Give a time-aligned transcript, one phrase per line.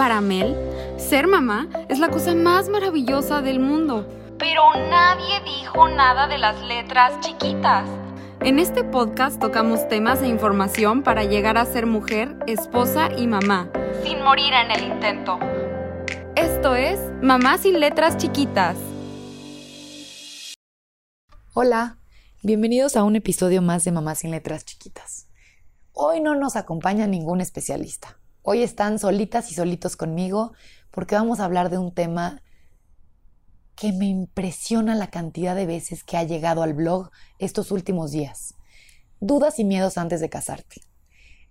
[0.00, 0.56] Para Mel,
[0.96, 4.08] ser mamá es la cosa más maravillosa del mundo.
[4.38, 7.86] Pero nadie dijo nada de las letras chiquitas.
[8.40, 13.70] En este podcast tocamos temas e información para llegar a ser mujer, esposa y mamá.
[14.02, 15.38] Sin morir en el intento.
[16.34, 18.78] Esto es Mamá sin letras chiquitas.
[21.52, 21.98] Hola,
[22.42, 25.26] bienvenidos a un episodio más de Mamá sin letras chiquitas.
[25.92, 28.19] Hoy no nos acompaña ningún especialista.
[28.42, 30.52] Hoy están solitas y solitos conmigo
[30.90, 32.42] porque vamos a hablar de un tema
[33.76, 38.54] que me impresiona la cantidad de veces que ha llegado al blog estos últimos días.
[39.20, 40.80] Dudas y miedos antes de casarte.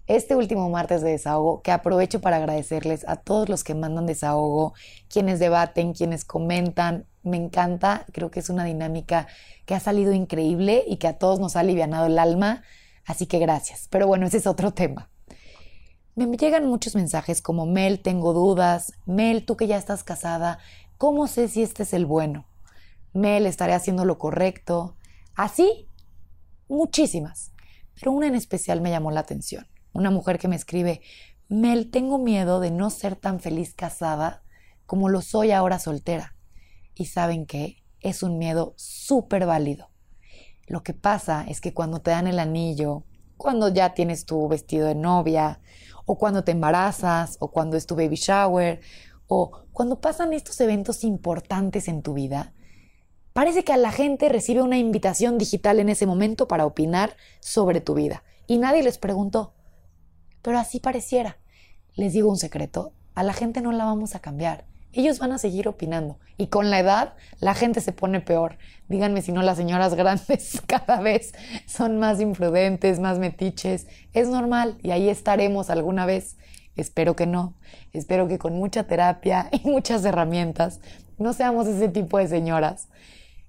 [0.08, 4.74] Este último martes de desahogo, que aprovecho para agradecerles a todos los que mandan desahogo,
[5.10, 9.28] quienes debaten, quienes comentan, me encanta, creo que es una dinámica
[9.68, 12.64] que ha salido increíble y que a todos nos ha alivianado el alma,
[13.06, 13.88] así que gracias.
[13.92, 15.12] Pero bueno, ese es otro tema.
[16.28, 20.60] Me llegan muchos mensajes como Mel, tengo dudas, Mel, tú que ya estás casada,
[20.98, 22.46] ¿cómo sé si este es el bueno?
[23.14, 24.98] Mel, estaré haciendo lo correcto.
[25.34, 25.88] Así,
[26.68, 27.54] muchísimas.
[27.96, 29.66] Pero una en especial me llamó la atención.
[29.94, 31.00] Una mujer que me escribe,
[31.48, 34.44] Mel, tengo miedo de no ser tan feliz casada
[34.86, 36.36] como lo soy ahora soltera.
[36.96, 39.90] Y saben que es un miedo súper válido.
[40.68, 43.06] Lo que pasa es que cuando te dan el anillo,
[43.38, 45.62] cuando ya tienes tu vestido de novia,
[46.12, 48.82] o cuando te embarazas, o cuando es tu baby shower,
[49.28, 52.52] o cuando pasan estos eventos importantes en tu vida,
[53.32, 57.80] parece que a la gente recibe una invitación digital en ese momento para opinar sobre
[57.80, 58.24] tu vida.
[58.48, 59.54] Y nadie les preguntó.
[60.42, 61.38] Pero así pareciera.
[61.94, 65.38] Les digo un secreto, a la gente no la vamos a cambiar ellos van a
[65.38, 66.20] seguir opinando.
[66.38, 68.58] Y con la edad, la gente se pone peor.
[68.88, 71.34] Díganme si no, las señoras grandes cada vez
[71.68, 73.88] son más imprudentes, más metiches.
[74.14, 76.38] Es normal y ahí estaremos alguna vez.
[76.76, 77.56] Espero que no.
[77.94, 80.80] Espero que con mucha terapia y muchas herramientas
[81.18, 82.88] no seamos ese tipo de señoras.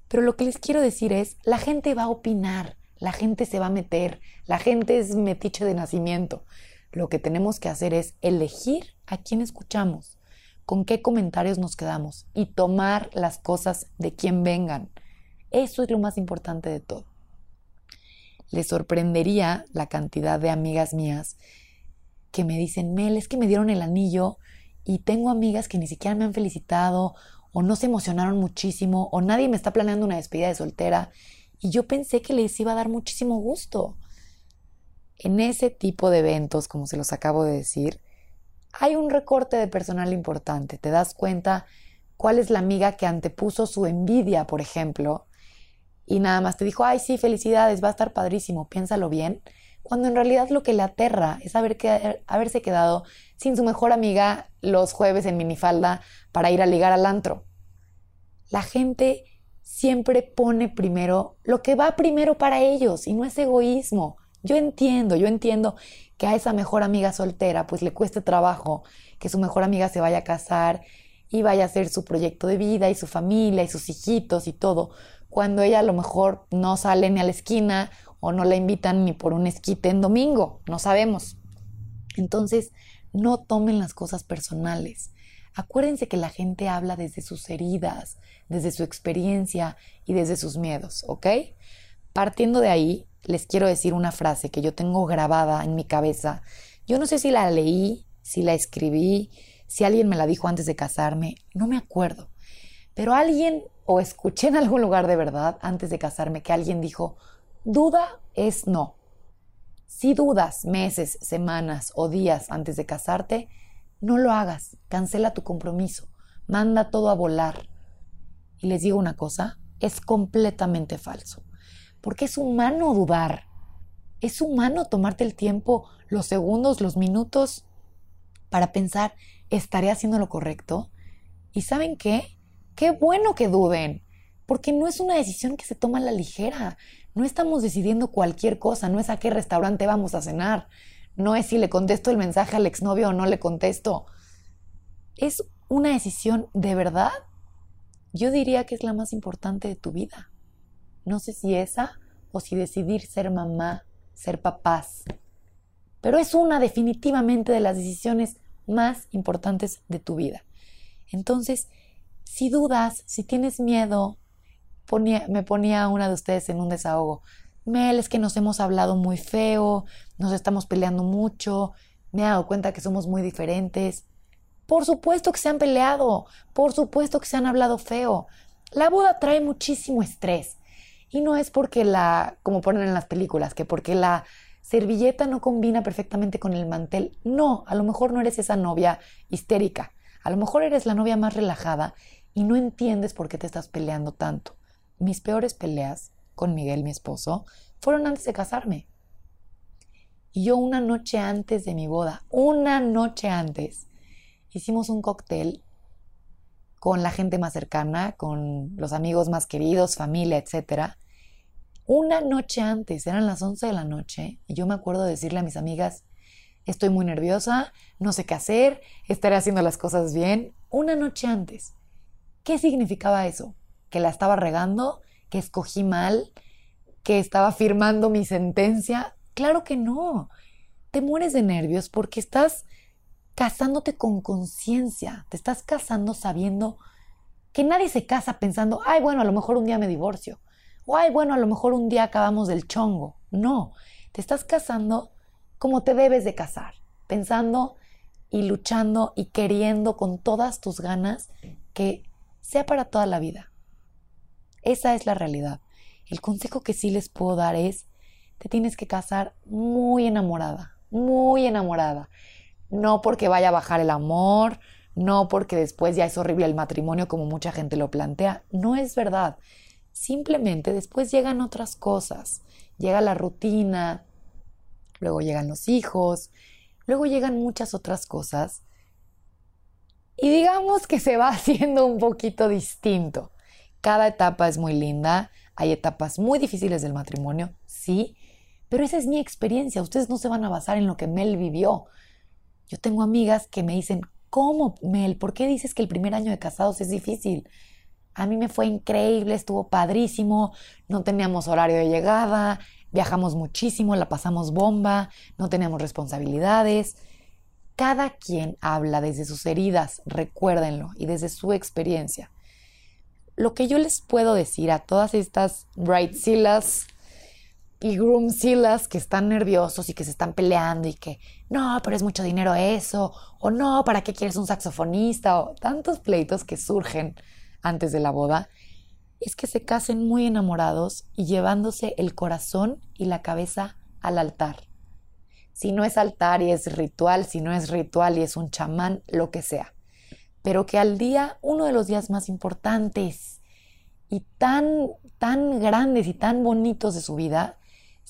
[0.09, 3.61] Pero lo que les quiero decir es, la gente va a opinar, la gente se
[3.61, 6.45] va a meter, la gente es metiche de nacimiento.
[6.91, 10.20] Lo que tenemos que hacer es elegir a quién escuchamos
[10.71, 14.89] con qué comentarios nos quedamos y tomar las cosas de quien vengan.
[15.51, 17.07] Eso es lo más importante de todo.
[18.53, 21.39] Les sorprendería la cantidad de amigas mías
[22.31, 24.39] que me dicen, Mel, es que me dieron el anillo
[24.85, 27.17] y tengo amigas que ni siquiera me han felicitado
[27.51, 31.11] o no se emocionaron muchísimo o nadie me está planeando una despedida de soltera
[31.59, 33.97] y yo pensé que les iba a dar muchísimo gusto.
[35.19, 38.01] En ese tipo de eventos, como se los acabo de decir,
[38.73, 40.79] hay un recorte de personal importante.
[40.79, 41.67] Te das cuenta
[42.17, 45.27] cuál es la amiga que antepuso su envidia, por ejemplo,
[46.07, 49.43] y nada más te dijo, ay, sí, felicidades, va a estar padrísimo, piénsalo bien,
[49.83, 53.05] cuando en realidad lo que le aterra es haber que, haberse quedado
[53.37, 57.45] sin su mejor amiga los jueves en minifalda para ir a ligar al antro.
[58.51, 59.25] La gente
[59.63, 64.17] siempre pone primero lo que va primero para ellos y no es egoísmo.
[64.43, 65.77] Yo entiendo, yo entiendo
[66.21, 68.85] que a esa mejor amiga soltera pues le cueste trabajo
[69.19, 70.83] que su mejor amiga se vaya a casar
[71.31, 74.53] y vaya a hacer su proyecto de vida y su familia y sus hijitos y
[74.53, 74.91] todo,
[75.31, 79.07] cuando ella a lo mejor no sale ni a la esquina o no la invitan
[79.07, 81.39] ni por un esquite en domingo, no sabemos.
[82.19, 82.73] Entonces,
[83.15, 85.13] no tomen las cosas personales.
[85.55, 88.19] Acuérdense que la gente habla desde sus heridas,
[88.51, 91.27] desde su experiencia y desde sus miedos, ¿ok?
[92.13, 96.43] Partiendo de ahí, les quiero decir una frase que yo tengo grabada en mi cabeza.
[96.85, 99.31] Yo no sé si la leí, si la escribí,
[99.69, 102.29] si alguien me la dijo antes de casarme, no me acuerdo.
[102.95, 107.17] Pero alguien, o escuché en algún lugar de verdad antes de casarme, que alguien dijo,
[107.65, 108.97] duda es no.
[109.87, 113.49] Si dudas meses, semanas o días antes de casarte,
[114.01, 116.09] no lo hagas, cancela tu compromiso,
[116.49, 117.69] manda todo a volar.
[118.59, 121.45] Y les digo una cosa, es completamente falso
[122.01, 123.47] porque es humano dudar.
[124.21, 127.65] Es humano tomarte el tiempo, los segundos, los minutos
[128.51, 129.15] para pensar,
[129.49, 130.91] ¿estaré haciendo lo correcto?
[131.53, 132.37] ¿Y saben qué?
[132.75, 134.03] Qué bueno que duden,
[134.47, 136.77] porque no es una decisión que se toma a la ligera.
[137.15, 140.69] No estamos decidiendo cualquier cosa, no es a qué restaurante vamos a cenar,
[141.17, 144.07] no es si le contesto el mensaje al exnovio o no le contesto.
[145.17, 147.11] Es una decisión de verdad.
[148.13, 150.31] Yo diría que es la más importante de tu vida.
[151.05, 151.99] No sé si esa
[152.33, 155.05] o si decidir ser mamá, ser papás.
[156.01, 158.37] Pero es una definitivamente de las decisiones
[158.67, 160.45] más importantes de tu vida.
[161.11, 161.69] Entonces,
[162.25, 164.19] si dudas, si tienes miedo,
[165.29, 167.23] me ponía una de ustedes en un desahogo.
[167.65, 169.85] Mel, es que nos hemos hablado muy feo,
[170.19, 171.73] nos estamos peleando mucho,
[172.13, 174.05] me he dado cuenta que somos muy diferentes.
[174.67, 178.27] Por supuesto que se han peleado, por supuesto que se han hablado feo.
[178.73, 180.57] La boda trae muchísimo estrés.
[181.11, 184.25] Y no es porque la, como ponen en las películas, que porque la
[184.63, 187.19] servilleta no combina perfectamente con el mantel.
[187.25, 189.93] No, a lo mejor no eres esa novia histérica.
[190.23, 191.95] A lo mejor eres la novia más relajada
[192.35, 194.57] y no entiendes por qué te estás peleando tanto.
[194.99, 197.45] Mis peores peleas con Miguel, mi esposo,
[197.81, 198.87] fueron antes de casarme.
[200.33, 203.89] Y yo una noche antes de mi boda, una noche antes,
[204.51, 205.65] hicimos un cóctel
[206.81, 210.95] con la gente más cercana, con los amigos más queridos, familia, etc.
[211.87, 215.41] Una noche antes, eran las 11 de la noche, y yo me acuerdo de decirle
[215.41, 216.05] a mis amigas,
[216.65, 220.55] estoy muy nerviosa, no sé qué hacer, estaré haciendo las cosas bien.
[220.71, 221.75] Una noche antes.
[222.45, 223.55] ¿Qué significaba eso?
[223.91, 225.03] ¿Que la estaba regando?
[225.29, 226.33] ¿Que escogí mal?
[227.03, 229.17] ¿Que estaba firmando mi sentencia?
[229.35, 230.31] Claro que no.
[230.91, 232.65] Te mueres de nervios porque estás
[233.41, 235.25] casándote con conciencia.
[235.31, 236.77] Te estás casando sabiendo
[237.55, 240.41] que nadie se casa pensando, ay, bueno, a lo mejor un día me divorcio.
[240.85, 243.17] O ay, bueno, a lo mejor un día acabamos del chongo.
[243.31, 243.73] No,
[244.13, 245.13] te estás casando
[245.57, 246.75] como te debes de casar,
[247.07, 247.77] pensando
[248.29, 251.31] y luchando y queriendo con todas tus ganas
[251.73, 252.03] que
[252.43, 253.53] sea para toda la vida.
[254.61, 255.63] Esa es la realidad.
[256.05, 257.87] El consejo que sí les puedo dar es
[258.37, 262.11] te tienes que casar muy enamorada, muy enamorada.
[262.71, 264.61] No porque vaya a bajar el amor,
[264.95, 268.45] no porque después ya es horrible el matrimonio como mucha gente lo plantea.
[268.51, 269.39] No es verdad.
[269.93, 272.43] Simplemente después llegan otras cosas.
[272.79, 274.05] Llega la rutina,
[275.01, 276.31] luego llegan los hijos,
[276.87, 278.63] luego llegan muchas otras cosas.
[280.17, 283.33] Y digamos que se va haciendo un poquito distinto.
[283.81, 288.17] Cada etapa es muy linda, hay etapas muy difíciles del matrimonio, sí,
[288.69, 289.83] pero esa es mi experiencia.
[289.83, 291.87] Ustedes no se van a basar en lo que Mel vivió.
[292.71, 295.17] Yo tengo amigas que me dicen, ¿cómo, Mel?
[295.17, 297.49] ¿Por qué dices que el primer año de casados es difícil?
[298.15, 300.55] A mí me fue increíble, estuvo padrísimo,
[300.87, 302.61] no teníamos horario de llegada,
[302.93, 306.97] viajamos muchísimo, la pasamos bomba, no teníamos responsabilidades.
[307.75, 312.31] Cada quien habla desde sus heridas, recuérdenlo, y desde su experiencia.
[313.35, 315.67] Lo que yo les puedo decir a todas estas
[317.81, 321.19] y groomzillas que están nerviosos y que se están peleando y que
[321.49, 325.41] no, pero es mucho dinero eso, o no, ¿para qué quieres un saxofonista?
[325.41, 327.17] o tantos pleitos que surgen
[327.63, 328.51] antes de la boda,
[329.19, 334.69] es que se casen muy enamorados y llevándose el corazón y la cabeza al altar.
[335.53, 339.03] Si no es altar y es ritual, si no es ritual y es un chamán,
[339.09, 339.75] lo que sea.
[340.43, 343.43] Pero que al día, uno de los días más importantes
[344.09, 344.89] y tan,
[345.19, 347.59] tan grandes y tan bonitos de su vida,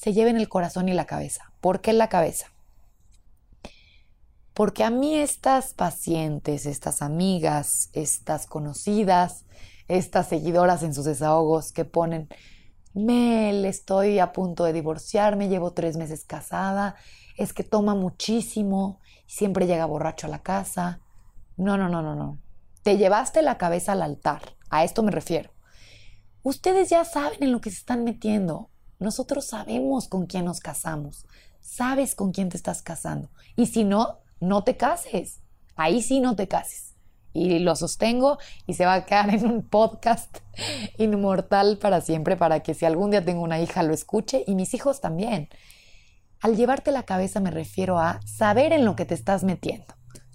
[0.00, 1.52] se lleven el corazón y la cabeza.
[1.60, 2.46] ¿Por qué la cabeza?
[4.54, 9.44] Porque a mí estas pacientes, estas amigas, estas conocidas,
[9.88, 12.30] estas seguidoras en sus desahogos que ponen,
[12.94, 16.96] Mel, estoy a punto de divorciarme, llevo tres meses casada,
[17.36, 21.00] es que toma muchísimo, siempre llega borracho a la casa.
[21.58, 22.38] No, no, no, no, no.
[22.82, 25.50] Te llevaste la cabeza al altar, a esto me refiero.
[26.42, 28.70] Ustedes ya saben en lo que se están metiendo.
[29.00, 31.24] Nosotros sabemos con quién nos casamos.
[31.62, 33.30] Sabes con quién te estás casando.
[33.56, 35.40] Y si no, no te cases.
[35.74, 36.94] Ahí sí no te cases.
[37.32, 38.36] Y lo sostengo
[38.66, 40.40] y se va a quedar en un podcast
[40.98, 44.74] inmortal para siempre para que si algún día tengo una hija lo escuche y mis
[44.74, 45.48] hijos también.
[46.42, 49.94] Al llevarte la cabeza me refiero a saber en lo que te estás metiendo.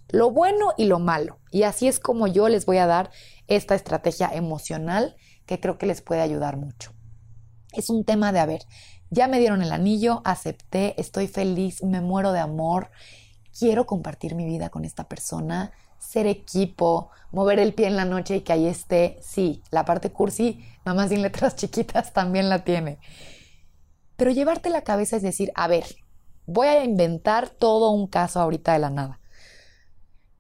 [0.10, 1.38] Lo bueno y lo malo.
[1.52, 3.12] Y así es como yo les voy a dar
[3.48, 6.96] esta estrategia emocional que creo que les puede ayudar mucho.
[7.76, 8.62] Es un tema de, a ver,
[9.10, 12.90] ya me dieron el anillo, acepté, estoy feliz, me muero de amor,
[13.58, 18.38] quiero compartir mi vida con esta persona, ser equipo, mover el pie en la noche
[18.38, 19.18] y que ahí esté.
[19.22, 23.00] Sí, la parte cursi, mamá sin letras chiquitas también la tiene.
[24.16, 25.86] Pero llevarte la cabeza es decir, a ver,
[26.46, 29.20] voy a inventar todo un caso ahorita de la nada.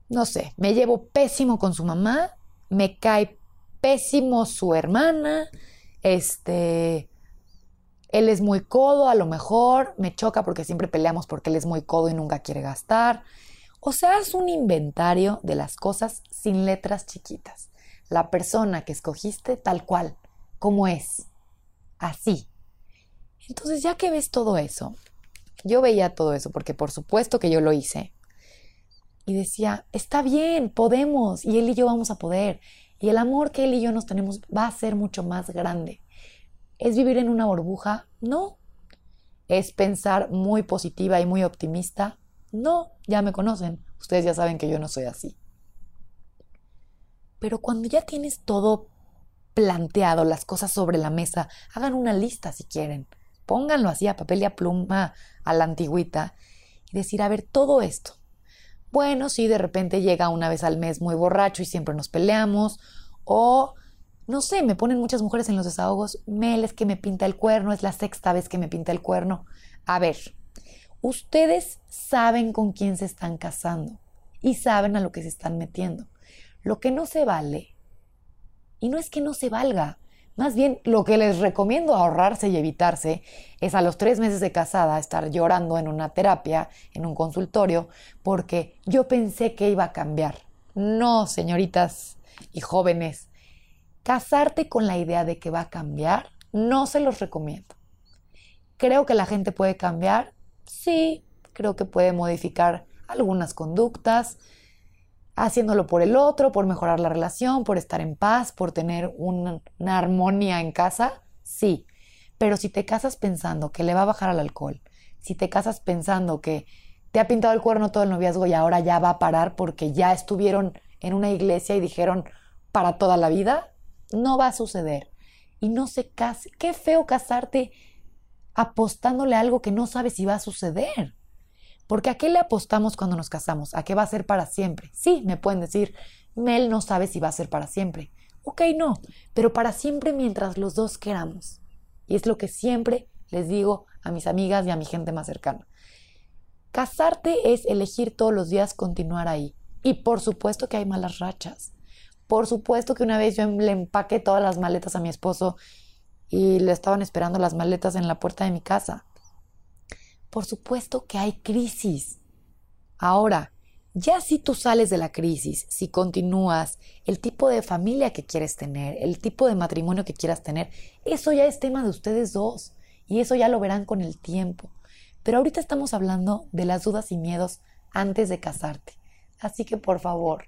[0.08, 2.32] No sé, me llevo pésimo con su mamá,
[2.70, 3.38] me cae
[3.82, 5.50] pésimo su hermana,
[6.04, 7.10] este,
[8.10, 11.66] él es muy codo, a lo mejor me choca porque siempre peleamos porque él es
[11.66, 13.24] muy codo y nunca quiere gastar.
[13.80, 17.70] O sea, haz un inventario de las cosas sin letras chiquitas.
[18.10, 20.16] La persona que escogiste tal cual,
[20.60, 21.28] como es.
[21.98, 22.48] Así.
[23.48, 24.96] Entonces, ya que ves todo eso,
[25.64, 28.14] yo veía todo eso porque por supuesto que yo lo hice.
[29.26, 32.60] Y decía, está bien, podemos, y él y yo vamos a poder.
[33.00, 36.02] Y el amor que él y yo nos tenemos va a ser mucho más grande.
[36.78, 38.08] ¿Es vivir en una burbuja?
[38.22, 38.58] No.
[39.48, 42.18] ¿Es pensar muy positiva y muy optimista?
[42.52, 43.84] No, ya me conocen.
[44.00, 45.38] Ustedes ya saben que yo no soy así.
[47.40, 48.88] Pero cuando ya tienes todo
[49.54, 53.08] planteado, las cosas sobre la mesa, hagan una lista si quieren.
[53.46, 55.14] Pónganlo así a papel y a pluma
[55.44, 56.36] a la antigüita
[56.92, 58.14] y decir, a ver, todo esto.
[58.92, 62.80] Bueno, si de repente llega una vez al mes muy borracho y siempre nos peleamos,
[63.24, 63.76] o
[64.28, 67.36] no sé, me ponen muchas mujeres en los desahogos, Mel es que me pinta el
[67.36, 69.46] cuerno, es la sexta vez que me pinta el cuerno.
[69.86, 70.18] A ver,
[71.02, 74.00] ustedes saben con quién se están casando
[74.42, 76.08] y saben a lo que se están metiendo.
[76.64, 77.76] Lo que no se vale,
[78.80, 80.00] y no es que no se valga,
[80.36, 83.22] más bien lo que les recomiendo ahorrarse y evitarse
[83.62, 87.88] es a los tres meses de casada estar llorando en una terapia, en un consultorio,
[88.22, 90.40] porque yo pensé que iba a cambiar.
[90.74, 92.18] No, señoritas
[92.52, 93.30] y jóvenes,
[94.06, 97.76] casarte con la idea de que va a cambiar, no se los recomiendo.
[98.78, 100.32] Creo que la gente puede cambiar,
[100.68, 104.38] sí, creo que puede modificar algunas conductas,
[105.36, 109.60] haciéndolo por el otro, por mejorar la relación, por estar en paz, por tener una,
[109.88, 111.88] armonía en casa, sí.
[112.38, 114.84] Pero si te casas pensando que le va a bajar al alcohol,
[115.20, 116.68] si te casas pensando que
[117.12, 119.94] te ha pintado el cuerno todo el noviazgo y ahora ya va a parar porque
[119.94, 122.26] ya estuvieron en una iglesia y dijeron
[122.72, 123.72] para toda la vida,
[124.12, 125.12] no va a suceder.
[125.60, 126.52] Y no se case.
[126.58, 127.72] Qué feo casarte
[128.54, 131.16] apostándole a algo que no sabes si va a suceder.
[131.88, 133.74] Porque ¿a qué le apostamos cuando nos casamos?
[133.76, 134.90] ¿A qué va a ser para siempre?
[134.94, 135.94] Sí, me pueden decir,
[136.34, 138.12] Mel no sabe si va a ser para siempre.
[138.44, 138.96] Ok, no,
[139.34, 141.62] pero para siempre mientras los dos queramos.
[142.08, 145.28] Y es lo que siempre les digo a mis amigas y a mi gente más
[145.28, 145.68] cercana.
[146.72, 149.56] Casarte es elegir todos los días continuar ahí.
[149.84, 151.75] Y por supuesto que hay malas rachas.
[152.28, 155.58] Por supuesto que una vez yo le empaqué todas las maletas a mi esposo
[156.30, 159.06] y le estaban esperando las maletas en la puerta de mi casa.
[160.30, 162.20] Por supuesto que hay crisis.
[162.98, 163.52] Ahora,
[163.94, 168.58] ya si tú sales de la crisis, si continúas, el tipo de familia que quieres
[168.58, 170.70] tener, el tipo de matrimonio que quieras tener,
[171.06, 172.74] eso ya es tema de ustedes dos
[173.08, 174.70] y eso ya lo verán con el tiempo.
[175.24, 179.00] Pero ahorita estamos hablando de las dudas y miedos antes de casarte.
[179.40, 180.46] Así que por favor,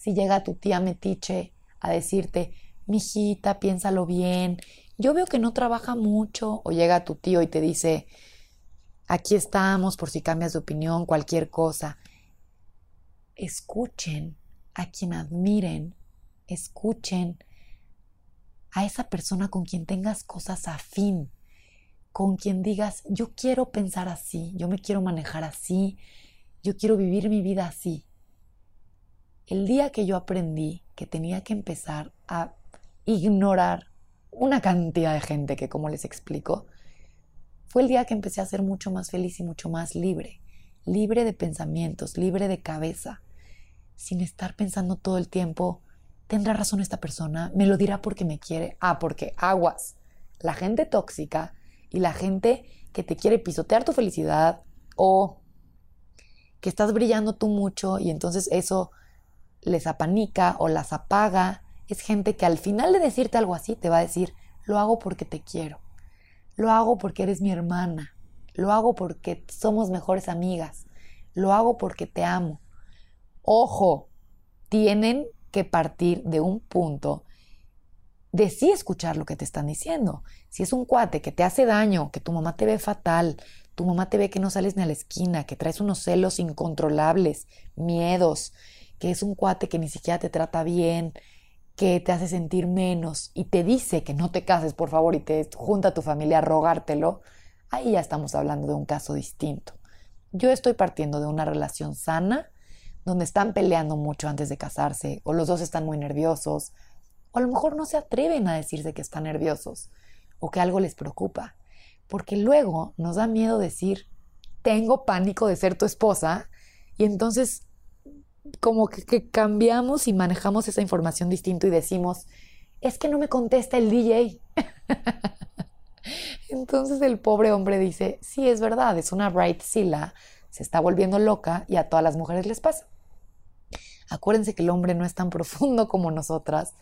[0.00, 2.54] si llega tu tía metiche a decirte,
[2.86, 4.56] mijita, piénsalo bien,
[4.96, 8.06] yo veo que no trabaja mucho, o llega tu tío y te dice,
[9.08, 11.98] aquí estamos por si cambias de opinión, cualquier cosa.
[13.34, 14.38] Escuchen
[14.72, 15.94] a quien admiren,
[16.46, 17.44] escuchen
[18.72, 21.30] a esa persona con quien tengas cosas afín,
[22.10, 25.98] con quien digas, yo quiero pensar así, yo me quiero manejar así,
[26.62, 28.06] yo quiero vivir mi vida así.
[29.50, 32.54] El día que yo aprendí que tenía que empezar a
[33.04, 33.88] ignorar
[34.30, 36.66] una cantidad de gente que, como les explico,
[37.66, 40.40] fue el día que empecé a ser mucho más feliz y mucho más libre,
[40.84, 43.22] libre de pensamientos, libre de cabeza,
[43.96, 45.82] sin estar pensando todo el tiempo,
[46.28, 47.50] ¿tendrá razón esta persona?
[47.52, 48.76] ¿Me lo dirá porque me quiere?
[48.78, 49.96] Ah, porque aguas.
[50.38, 51.54] La gente tóxica
[51.90, 54.62] y la gente que te quiere pisotear tu felicidad
[54.94, 55.40] o
[56.60, 58.92] que estás brillando tú mucho y entonces eso
[59.62, 63.88] les apanica o las apaga es gente que al final de decirte algo así te
[63.88, 65.80] va a decir, lo hago porque te quiero,
[66.56, 68.14] lo hago porque eres mi hermana,
[68.54, 70.86] lo hago porque somos mejores amigas,
[71.34, 72.60] lo hago porque te amo.
[73.42, 74.08] Ojo,
[74.68, 77.24] tienen que partir de un punto
[78.32, 80.22] de sí escuchar lo que te están diciendo.
[80.48, 83.36] Si es un cuate que te hace daño, que tu mamá te ve fatal,
[83.74, 86.38] tu mamá te ve que no sales ni a la esquina, que traes unos celos
[86.38, 88.52] incontrolables, miedos,
[89.00, 91.14] que es un cuate que ni siquiera te trata bien,
[91.74, 95.20] que te hace sentir menos y te dice que no te cases, por favor, y
[95.20, 97.22] te junta a tu familia a rogártelo,
[97.70, 99.72] ahí ya estamos hablando de un caso distinto.
[100.32, 102.50] Yo estoy partiendo de una relación sana,
[103.06, 106.74] donde están peleando mucho antes de casarse, o los dos están muy nerviosos,
[107.32, 109.90] o a lo mejor no se atreven a decirse que están nerviosos,
[110.40, 111.56] o que algo les preocupa,
[112.06, 114.06] porque luego nos da miedo decir,
[114.60, 116.50] tengo pánico de ser tu esposa,
[116.98, 117.66] y entonces
[118.60, 122.26] como que, cambiamos y manejamos esa información distinto y decimos,
[122.80, 124.40] es que no me contesta el DJ.
[126.48, 130.14] Entonces el pobre hombre dice, sí, es verdad, es una bright Silla,
[130.48, 132.88] se está volviendo loca y a todas las mujeres les pasa.
[134.08, 136.74] Acuérdense que el hombre no es tan profundo como nosotras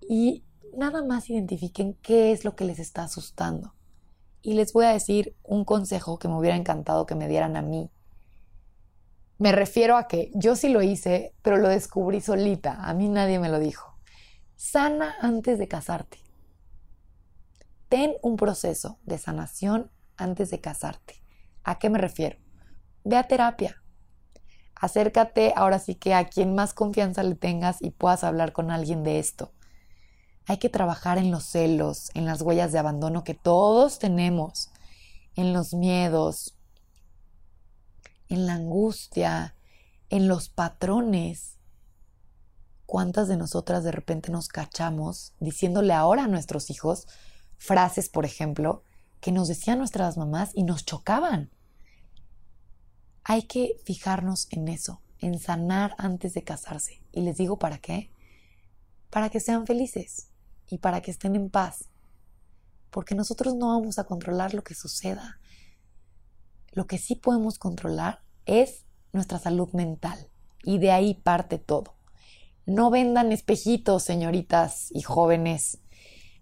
[0.00, 0.44] y
[0.76, 3.74] nada más identifiquen qué es lo que les está asustando.
[4.42, 7.62] Y les voy a decir un consejo que me hubiera encantado que me dieran a
[7.62, 7.90] mí
[9.38, 12.78] me refiero a que yo sí lo hice, pero lo descubrí solita.
[12.84, 13.98] A mí nadie me lo dijo.
[14.54, 16.18] Sana antes de casarte.
[17.88, 21.22] Ten un proceso de sanación antes de casarte.
[21.64, 22.38] ¿A qué me refiero?
[23.04, 23.82] Ve a terapia.
[24.74, 29.02] Acércate ahora sí que a quien más confianza le tengas y puedas hablar con alguien
[29.02, 29.52] de esto.
[30.46, 34.70] Hay que trabajar en los celos, en las huellas de abandono que todos tenemos,
[35.36, 36.53] en los miedos,
[38.28, 39.54] en la angustia,
[40.10, 41.58] en los patrones.
[42.86, 47.06] ¿Cuántas de nosotras de repente nos cachamos diciéndole ahora a nuestros hijos
[47.56, 48.82] frases, por ejemplo,
[49.20, 51.50] que nos decían nuestras mamás y nos chocaban?
[53.24, 57.00] Hay que fijarnos en eso, en sanar antes de casarse.
[57.10, 58.10] Y les digo para qué.
[59.08, 60.28] Para que sean felices
[60.68, 61.86] y para que estén en paz.
[62.90, 65.38] Porque nosotros no vamos a controlar lo que suceda.
[66.74, 70.28] Lo que sí podemos controlar es nuestra salud mental.
[70.64, 71.94] Y de ahí parte todo.
[72.66, 75.78] No vendan espejitos, señoritas y jóvenes.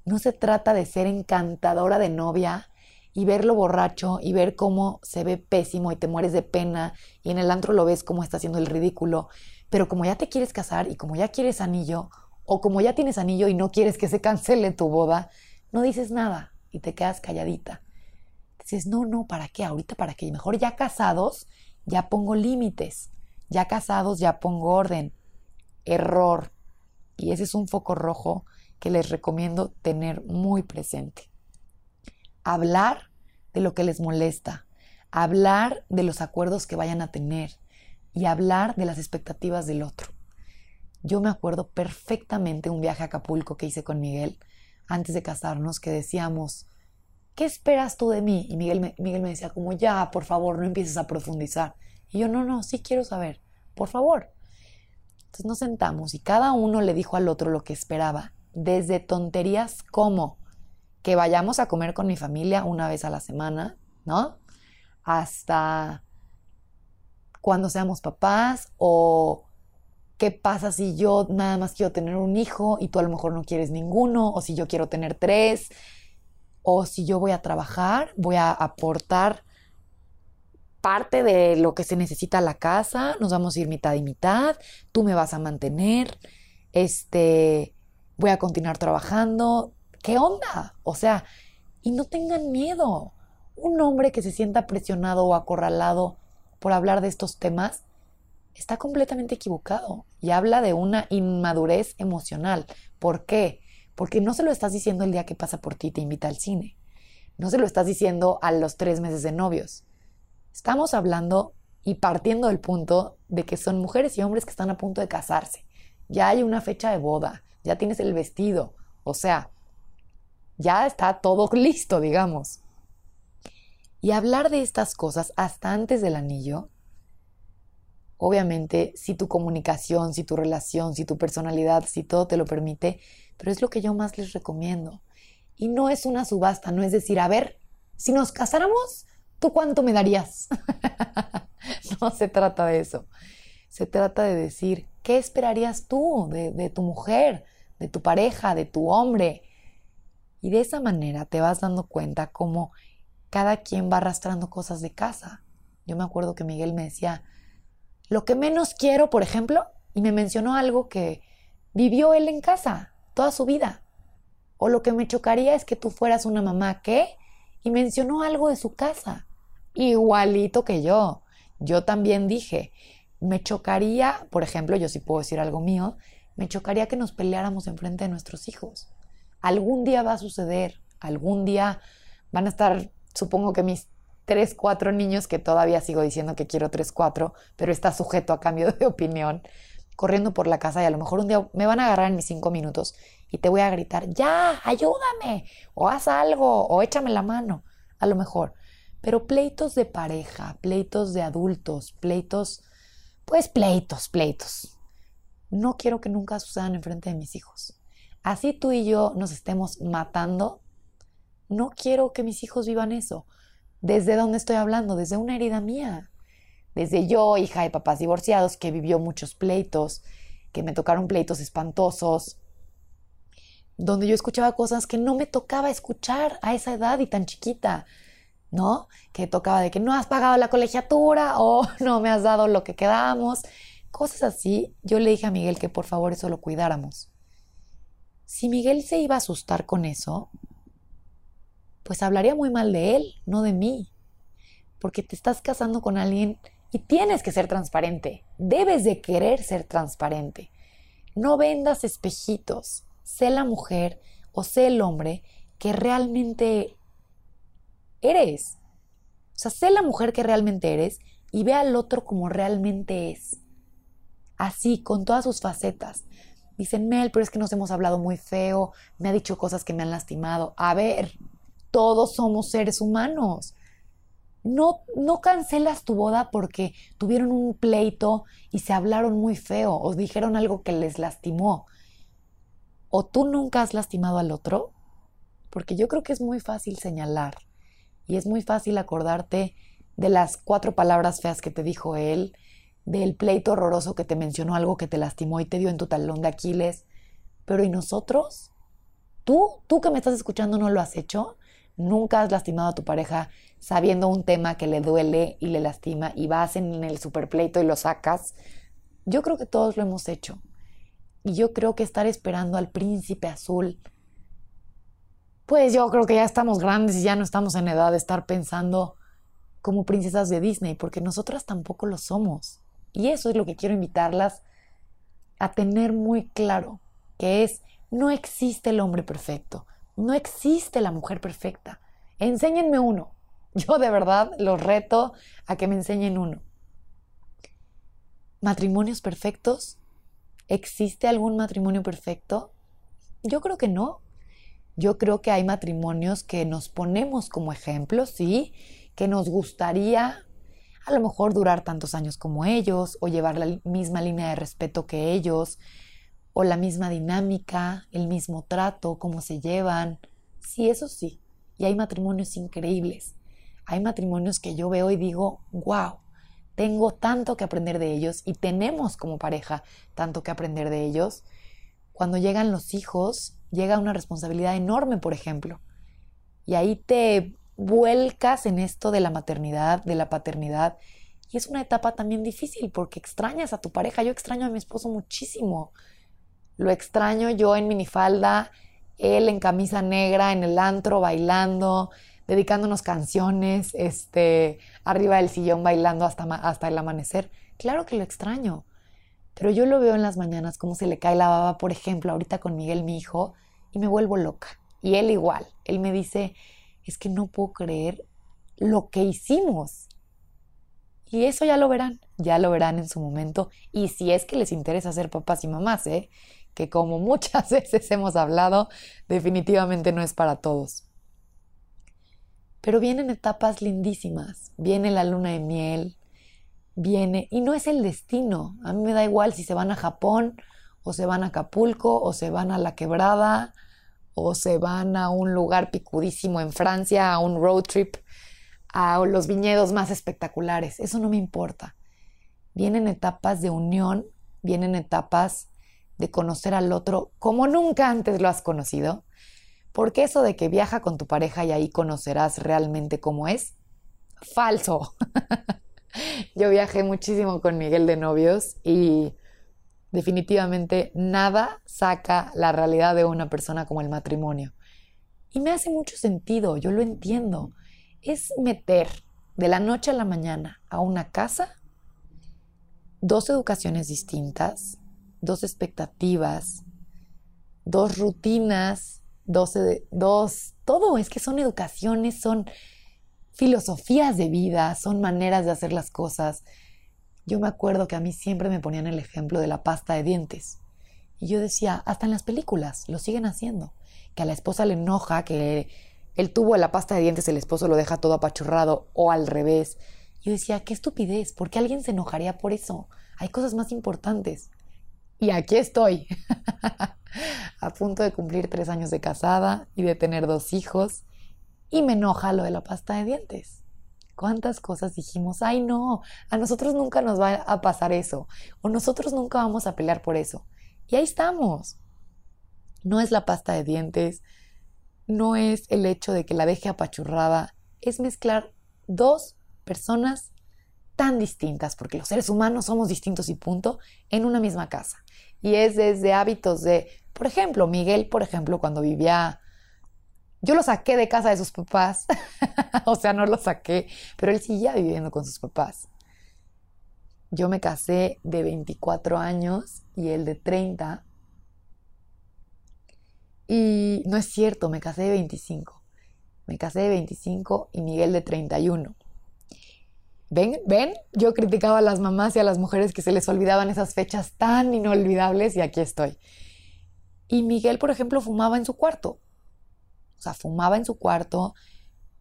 [0.06, 2.70] No se trata de ser encantadora de novia
[3.12, 7.30] y verlo borracho y ver cómo se ve pésimo y te mueres de pena y
[7.30, 9.28] en el antro lo ves como está haciendo el ridículo.
[9.68, 12.08] Pero como ya te quieres casar y como ya quieres anillo,
[12.46, 15.30] o como ya tienes anillo y no quieres que se cancele tu boda,
[15.72, 17.82] no dices nada y te quedas calladita.
[18.86, 19.64] No, no, ¿para qué?
[19.64, 20.30] Ahorita, ¿para qué?
[20.30, 21.46] Mejor ya casados,
[21.86, 23.10] ya pongo límites.
[23.48, 25.12] Ya casados, ya pongo orden.
[25.84, 26.52] Error.
[27.16, 28.44] Y ese es un foco rojo
[28.78, 31.32] que les recomiendo tener muy presente
[32.44, 33.10] hablar
[33.52, 34.66] de lo que les molesta,
[35.10, 37.52] hablar de los acuerdos que vayan a tener
[38.12, 40.12] y hablar de las expectativas del otro.
[41.02, 44.38] Yo me acuerdo perfectamente un viaje a Acapulco que hice con Miguel
[44.86, 46.66] antes de casarnos que decíamos,
[47.34, 48.46] ¿qué esperas tú de mí?
[48.48, 51.74] Y Miguel me, Miguel me decía como, ya, por favor, no empieces a profundizar.
[52.10, 53.40] Y yo, no, no, sí quiero saber,
[53.74, 54.30] por favor.
[55.24, 59.82] Entonces nos sentamos y cada uno le dijo al otro lo que esperaba, desde tonterías
[59.82, 60.38] como,
[61.02, 64.38] que vayamos a comer con mi familia una vez a la semana, ¿no?
[65.02, 66.04] Hasta
[67.40, 69.48] cuando seamos papás o
[70.16, 73.32] qué pasa si yo nada más quiero tener un hijo y tú a lo mejor
[73.32, 75.70] no quieres ninguno, o si yo quiero tener tres,
[76.62, 79.44] o si yo voy a trabajar, voy a aportar
[80.80, 84.02] parte de lo que se necesita a la casa, nos vamos a ir mitad y
[84.02, 84.56] mitad,
[84.90, 86.18] tú me vas a mantener,
[86.72, 87.74] este,
[88.16, 90.74] voy a continuar trabajando, ¿qué onda?
[90.82, 91.24] O sea,
[91.82, 93.12] y no tengan miedo.
[93.54, 96.18] Un hombre que se sienta presionado o acorralado
[96.58, 97.84] por hablar de estos temas
[98.54, 102.66] está completamente equivocado y habla de una inmadurez emocional.
[102.98, 103.61] ¿Por qué?
[103.94, 106.28] Porque no se lo estás diciendo el día que pasa por ti y te invita
[106.28, 106.76] al cine.
[107.38, 109.84] No se lo estás diciendo a los tres meses de novios.
[110.52, 114.76] Estamos hablando y partiendo del punto de que son mujeres y hombres que están a
[114.76, 115.64] punto de casarse.
[116.08, 118.74] Ya hay una fecha de boda, ya tienes el vestido.
[119.04, 119.50] O sea,
[120.58, 122.60] ya está todo listo, digamos.
[124.00, 126.68] Y hablar de estas cosas hasta antes del anillo,
[128.24, 133.00] obviamente, si tu comunicación, si tu relación, si tu personalidad, si todo te lo permite,
[133.36, 135.02] pero es lo que yo más les recomiendo.
[135.56, 137.58] Y no es una subasta, no es decir, a ver,
[137.96, 139.06] si nos casáramos,
[139.40, 140.46] ¿tú cuánto me darías?
[142.00, 143.08] no se trata de eso.
[143.68, 147.44] Se trata de decir, ¿qué esperarías tú de, de tu mujer,
[147.80, 149.42] de tu pareja, de tu hombre?
[150.40, 152.70] Y de esa manera te vas dando cuenta cómo
[153.30, 155.42] cada quien va arrastrando cosas de casa.
[155.86, 157.24] Yo me acuerdo que Miguel me decía,
[158.12, 161.20] lo que menos quiero, por ejemplo, y me mencionó algo que
[161.74, 163.82] vivió él en casa toda su vida.
[164.56, 167.16] O lo que me chocaría es que tú fueras una mamá que,
[167.62, 169.26] y mencionó algo de su casa,
[169.74, 171.22] igualito que yo.
[171.58, 172.72] Yo también dije,
[173.20, 175.96] me chocaría, por ejemplo, yo sí puedo decir algo mío,
[176.36, 178.92] me chocaría que nos peleáramos enfrente de nuestros hijos
[179.42, 181.80] algún día va a suceder, algún día
[182.30, 183.88] van a estar, supongo que mis
[184.24, 188.40] tres, cuatro niños, que todavía sigo diciendo que quiero tres, cuatro, pero está sujeto a
[188.40, 189.42] cambio de opinión,
[189.96, 192.16] corriendo por la casa y a lo mejor un día me van a agarrar en
[192.16, 192.94] mis cinco minutos
[193.30, 197.64] y te voy a gritar, ya, ayúdame, o haz algo, o échame la mano,
[197.98, 198.54] a lo mejor.
[199.00, 202.62] Pero pleitos de pareja, pleitos de adultos, pleitos,
[203.24, 204.78] pues pleitos, pleitos.
[205.50, 207.82] No quiero que nunca sucedan enfrente de mis hijos
[208.22, 210.60] así tú y yo nos estemos matando,
[211.48, 213.26] no quiero que mis hijos vivan eso.
[213.82, 214.94] ¿Desde dónde estoy hablando?
[214.94, 216.08] Desde una herida mía.
[216.76, 220.02] Desde yo, hija de papás divorciados, que vivió muchos pleitos,
[220.52, 222.38] que me tocaron pleitos espantosos,
[223.76, 227.84] donde yo escuchaba cosas que no me tocaba escuchar a esa edad y tan chiquita,
[228.52, 228.86] ¿no?
[229.12, 232.62] Que tocaba de que no has pagado la colegiatura o no me has dado lo
[232.62, 233.42] que quedamos,
[233.90, 234.76] cosas así.
[234.84, 237.10] Yo le dije a Miguel que por favor eso lo cuidáramos.
[238.26, 240.30] Si Miguel se iba a asustar con eso,
[241.82, 243.90] pues hablaría muy mal de él, no de mí.
[244.78, 246.38] Porque te estás casando con alguien
[246.74, 248.24] Y tienes que ser transparente.
[248.38, 250.50] Debes de querer ser transparente.
[251.14, 252.84] No vendas espejitos.
[253.02, 254.00] Sé la mujer
[254.32, 255.22] o sé el hombre
[255.58, 256.76] que realmente
[258.00, 258.58] eres.
[259.34, 260.98] O sea, sé la mujer que realmente eres
[261.30, 263.38] y ve al otro como realmente es.
[264.36, 266.04] Así, con todas sus facetas.
[266.56, 269.72] Dicen, Mel, pero es que nos hemos hablado muy feo, me ha dicho cosas que
[269.72, 270.54] me han lastimado.
[270.56, 271.12] A ver,
[271.72, 273.56] todos somos seres humanos.
[274.44, 279.94] No, no cancelas tu boda porque tuvieron un pleito y se hablaron muy feo o
[279.94, 281.66] dijeron algo que les lastimó.
[282.90, 284.72] ¿O tú nunca has lastimado al otro?
[285.50, 287.34] Porque yo creo que es muy fácil señalar
[288.06, 289.54] y es muy fácil acordarte
[289.96, 292.36] de las cuatro palabras feas que te dijo él,
[292.84, 295.86] del pleito horroroso que te mencionó algo que te lastimó y te dio en tu
[295.86, 296.84] talón de Aquiles.
[297.44, 298.50] Pero ¿y nosotros?
[299.24, 301.36] ¿Tú, tú que me estás escuchando, no lo has hecho?
[301.76, 306.12] ¿Nunca has lastimado a tu pareja sabiendo un tema que le duele y le lastima
[306.14, 308.34] y vas en el superpleito y lo sacas?
[309.04, 310.40] Yo creo que todos lo hemos hecho.
[311.24, 313.78] Y yo creo que estar esperando al príncipe azul,
[315.46, 318.26] pues yo creo que ya estamos grandes y ya no estamos en edad de estar
[318.26, 318.96] pensando
[319.60, 322.60] como princesas de Disney, porque nosotras tampoco lo somos.
[322.92, 324.42] Y eso es lo que quiero invitarlas
[325.38, 326.80] a tener muy claro,
[327.18, 331.80] que es, no existe el hombre perfecto, no existe la mujer perfecta.
[332.18, 333.14] Enséñenme uno.
[333.54, 335.12] Yo de verdad los reto
[335.46, 336.42] a que me enseñen uno.
[338.40, 339.78] ¿Matrimonios perfectos?
[340.48, 342.52] ¿Existe algún matrimonio perfecto?
[343.22, 344.00] Yo creo que no.
[344.76, 348.54] Yo creo que hay matrimonios que nos ponemos como ejemplo, sí,
[348.94, 350.24] que nos gustaría
[350.86, 354.86] a lo mejor durar tantos años como ellos o llevar la misma línea de respeto
[354.86, 355.58] que ellos
[356.32, 359.98] o la misma dinámica, el mismo trato, cómo se llevan.
[360.40, 361.20] Sí, eso sí.
[361.58, 363.14] Y hay matrimonios increíbles.
[363.66, 365.98] Hay matrimonios que yo veo y digo, wow,
[366.54, 369.62] tengo tanto que aprender de ellos y tenemos como pareja
[369.94, 371.24] tanto que aprender de ellos.
[371.92, 375.60] Cuando llegan los hijos, llega una responsabilidad enorme, por ejemplo.
[376.44, 380.78] Y ahí te vuelcas en esto de la maternidad, de la paternidad.
[381.30, 384.02] Y es una etapa también difícil porque extrañas a tu pareja.
[384.02, 385.72] Yo extraño a mi esposo muchísimo.
[386.56, 388.50] Lo extraño yo en minifalda,
[388.98, 391.90] él en camisa negra, en el antro, bailando,
[392.26, 397.30] dedicándonos canciones, este, arriba del sillón bailando hasta, hasta el amanecer.
[397.58, 398.64] Claro que lo extraño.
[399.34, 402.12] Pero yo lo veo en las mañanas como se le cae la baba, por ejemplo,
[402.12, 403.34] ahorita con Miguel, mi hijo,
[403.72, 404.48] y me vuelvo loca.
[404.82, 405.46] Y él igual.
[405.64, 406.34] Él me dice,
[406.84, 408.04] es que no puedo creer
[408.58, 409.88] lo que hicimos.
[411.06, 413.50] Y eso ya lo verán, ya lo verán en su momento.
[413.70, 416.08] Y si es que les interesa ser papás y mamás, ¿eh?
[416.54, 418.68] Que como muchas veces hemos hablado,
[419.08, 420.84] definitivamente no es para todos.
[422.60, 424.52] Pero vienen etapas lindísimas.
[424.56, 425.96] Viene la luna de miel,
[426.74, 428.56] viene, y no es el destino.
[428.64, 430.36] A mí me da igual si se van a Japón,
[430.84, 433.52] o se van a Acapulco, o se van a la quebrada,
[434.14, 437.96] o se van a un lugar picudísimo en Francia, a un road trip,
[438.72, 440.80] a los viñedos más espectaculares.
[440.80, 441.76] Eso no me importa.
[442.54, 444.06] Vienen etapas de unión,
[444.42, 445.48] vienen etapas
[446.02, 449.04] de conocer al otro como nunca antes lo has conocido.
[449.70, 453.54] Porque eso de que viaja con tu pareja y ahí conocerás realmente cómo es,
[454.34, 454.96] falso.
[456.34, 459.14] Yo viajé muchísimo con Miguel de novios y
[459.92, 464.52] definitivamente nada saca la realidad de una persona como el matrimonio.
[465.30, 467.52] Y me hace mucho sentido, yo lo entiendo.
[468.02, 468.88] Es meter
[469.36, 471.54] de la noche a la mañana a una casa
[473.02, 474.78] dos educaciones distintas,
[475.22, 476.64] dos expectativas,
[477.64, 479.54] dos rutinas, dos,
[479.90, 482.44] dos, todo, es que son educaciones, son
[483.32, 486.44] filosofías de vida, son maneras de hacer las cosas.
[487.24, 490.02] Yo me acuerdo que a mí siempre me ponían el ejemplo de la pasta de
[490.02, 490.58] dientes.
[491.18, 493.72] Y yo decía, hasta en las películas lo siguen haciendo.
[494.16, 495.68] Que a la esposa le enoja que
[496.16, 499.28] el tubo de la pasta de dientes el esposo lo deja todo apachurrado o al
[499.28, 499.78] revés.
[500.22, 502.88] Yo decía, qué estupidez, ¿por qué alguien se enojaría por eso?
[503.18, 504.50] Hay cosas más importantes.
[505.22, 506.08] Y aquí estoy,
[507.60, 511.04] a punto de cumplir tres años de casada y de tener dos hijos.
[511.70, 513.62] Y me enoja lo de la pasta de dientes.
[514.16, 515.40] ¿Cuántas cosas dijimos?
[515.40, 518.26] Ay, no, a nosotros nunca nos va a pasar eso.
[518.62, 520.44] O nosotros nunca vamos a pelear por eso.
[520.88, 521.78] Y ahí estamos.
[522.82, 524.24] No es la pasta de dientes,
[525.06, 528.52] no es el hecho de que la deje apachurrada, es mezclar
[528.88, 530.31] dos personas
[531.02, 534.98] tan distintas, porque los seres humanos somos distintos y punto, en una misma casa.
[535.40, 539.40] Y es desde hábitos de, por ejemplo, Miguel, por ejemplo, cuando vivía
[540.42, 542.06] yo lo saqué de casa de sus papás,
[542.84, 545.88] o sea, no lo saqué, pero él seguía viviendo con sus papás.
[547.32, 551.04] yo me casé de 24 años y él de 30.
[553.48, 555.82] Y no es cierto, me casé de 25.
[556.46, 558.94] Me casé de 25 y Miguel de 31.
[560.34, 560.62] ¿Ven?
[560.64, 560.94] ¿Ven?
[561.12, 564.32] Yo criticaba a las mamás y a las mujeres que se les olvidaban esas fechas
[564.38, 566.16] tan inolvidables y aquí estoy.
[567.28, 569.20] Y Miguel, por ejemplo, fumaba en su cuarto.
[570.16, 571.52] O sea, fumaba en su cuarto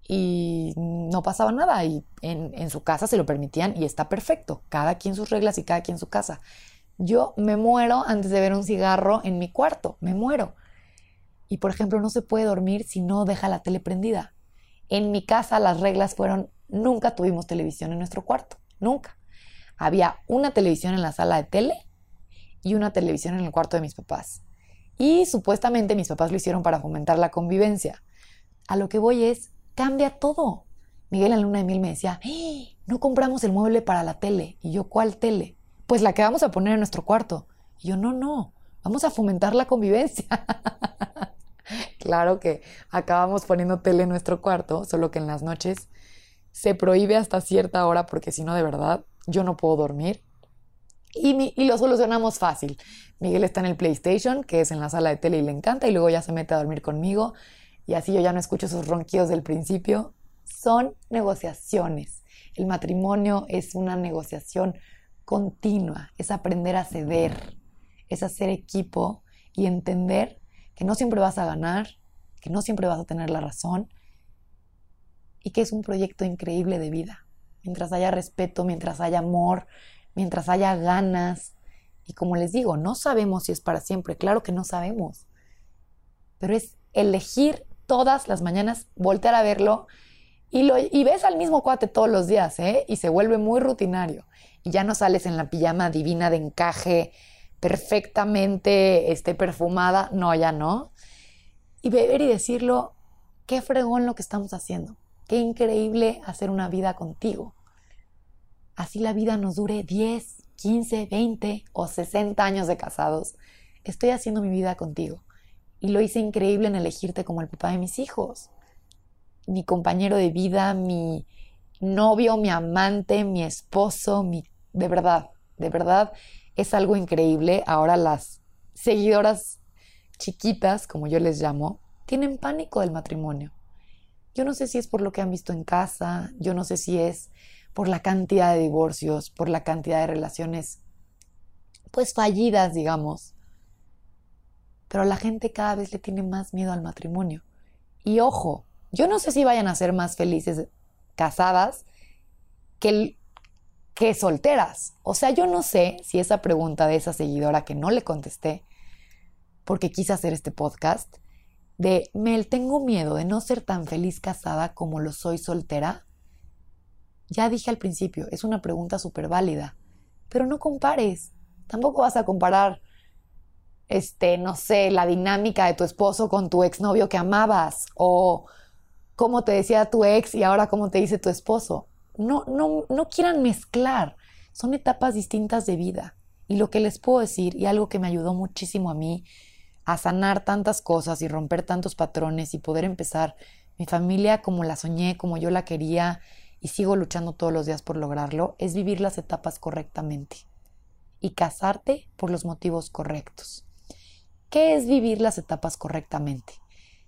[0.06, 1.86] y no pasaba nada.
[1.86, 4.66] Y en, en, su casa se lo permitían y está perfecto.
[4.68, 6.42] Cada quien sus reglas y cada quien su casa.
[6.98, 9.96] Yo me muero antes de ver un cigarro en mi cuarto.
[10.02, 10.56] Me muero.
[11.48, 14.34] Y por ejemplo, no se puede dormir si no deja la tele prendida.
[14.90, 19.18] En mi casa las reglas fueron, nunca tuvimos televisión en nuestro cuarto, nunca.
[19.78, 21.88] Había una televisión en la sala de tele
[22.64, 24.44] y una televisión en el cuarto de mis papás.
[24.98, 28.04] Y supuestamente mis papás lo hicieron para fomentar la convivencia.
[28.68, 30.66] A lo que voy es, cambia todo.
[31.10, 32.20] Miguel en Luna de Mil me decía,
[32.86, 34.58] no compramos el mueble para la tele.
[34.62, 35.58] Y yo, ¿cuál tele?
[35.88, 37.48] Pues la que vamos a poner en nuestro cuarto.
[37.80, 38.54] Y yo, no, no,
[38.84, 40.26] vamos a fomentar la convivencia.
[42.00, 45.88] Claro que acabamos poniendo tele en nuestro cuarto, solo que en las noches
[46.52, 50.24] se prohíbe hasta cierta hora porque si no, de verdad, yo no puedo dormir.
[51.14, 52.78] Y, y, lo solucionamos fácil.
[53.20, 55.88] Miguel está en el PlayStation, que es en la sala de tele y le encanta,
[55.88, 57.34] y luego ya se mete a dormir conmigo.
[57.86, 60.14] Y así yo ya no escucho sus ronquidos del principio.
[60.46, 62.24] Son negociaciones.
[62.56, 64.76] El matrimonio es una negociación
[65.26, 67.58] continua, es aprender a ceder,
[68.10, 70.42] es hacer equipo y entender
[70.76, 71.88] que no siempre vas a ganar,
[72.42, 73.90] que no siempre vas a tener la razón
[75.44, 77.26] y que es un proyecto increíble de vida.
[77.64, 79.68] Mientras haya respeto, mientras haya amor,
[80.16, 81.54] mientras haya ganas.
[82.06, 85.28] Y como les digo, no sabemos si es para siempre, claro que no sabemos.
[86.40, 89.88] Pero es elegir todas las mañanas, voltear a verlo
[90.50, 92.86] y, lo, y ves al mismo cuate todos los días, ¿eh?
[92.88, 94.26] Y se vuelve muy rutinario.
[94.64, 97.14] Y ya no sales en la pijama divina de encaje,
[97.62, 100.92] perfectamente esté perfumada, no, ya no.
[101.82, 102.94] Y beber y decirlo,
[103.46, 104.98] qué fregón lo que estamos haciendo,
[105.32, 107.56] qué increíble hacer una vida contigo.
[108.76, 113.36] Así la vida nos dure 10, 15, 20 o 60 años de casados.
[113.86, 115.24] Estoy haciendo mi vida contigo.
[115.80, 118.50] Y lo hice increíble en elegirte como el papá de mis hijos.
[119.48, 121.26] Mi compañero de vida, mi
[121.80, 124.44] novio, mi amante, mi esposo, mi...
[124.74, 126.12] De verdad, de verdad,
[126.58, 127.64] es algo increíble.
[127.68, 128.42] Ahora las
[128.74, 129.62] seguidoras
[130.18, 133.54] chiquitas, como yo les llamo, tienen pánico del matrimonio.
[134.34, 136.78] Yo no sé si es por lo que han visto en casa, yo no sé
[136.78, 137.30] si es
[137.74, 140.80] por la cantidad de divorcios, por la cantidad de relaciones,
[141.92, 143.34] pues fallidas, digamos.
[144.88, 147.44] Pero la gente cada vez le tiene más miedo al matrimonio.
[148.04, 150.68] Y ojo, yo no sé si vayan a ser más felices
[151.16, 151.86] casadas
[152.80, 153.18] que
[153.94, 154.94] que solteras.
[155.04, 158.64] O sea, yo no sé si esa pregunta de esa seguidora que no le contesté,
[159.64, 161.18] porque quise hacer este podcast,
[161.82, 166.06] de Mel, tengo miedo de no ser tan feliz casada como lo soy soltera.
[167.28, 169.78] Ya dije al principio, es una pregunta súper válida,
[170.30, 171.34] pero no compares.
[171.68, 172.82] Tampoco vas a comparar,
[173.88, 178.46] este, no sé, la dinámica de tu esposo con tu exnovio que amabas o
[179.16, 183.10] cómo te decía tu ex y ahora cómo te dice tu esposo no, no, no
[183.10, 184.16] quieran mezclar.
[184.54, 186.16] Son etapas distintas de vida.
[186.48, 189.24] Y lo que les puedo decir, y algo que me ayudó muchísimo a mí
[189.86, 193.36] a sanar tantas cosas y romper tantos patrones y poder empezar
[193.78, 196.22] mi familia como la soñé, como yo la quería
[196.60, 200.38] y sigo luchando todos los días por lograrlo, es vivir las etapas correctamente
[201.20, 203.66] y casarte por los motivos correctos.
[204.50, 206.54] ¿Qué es vivir las etapas correctamente?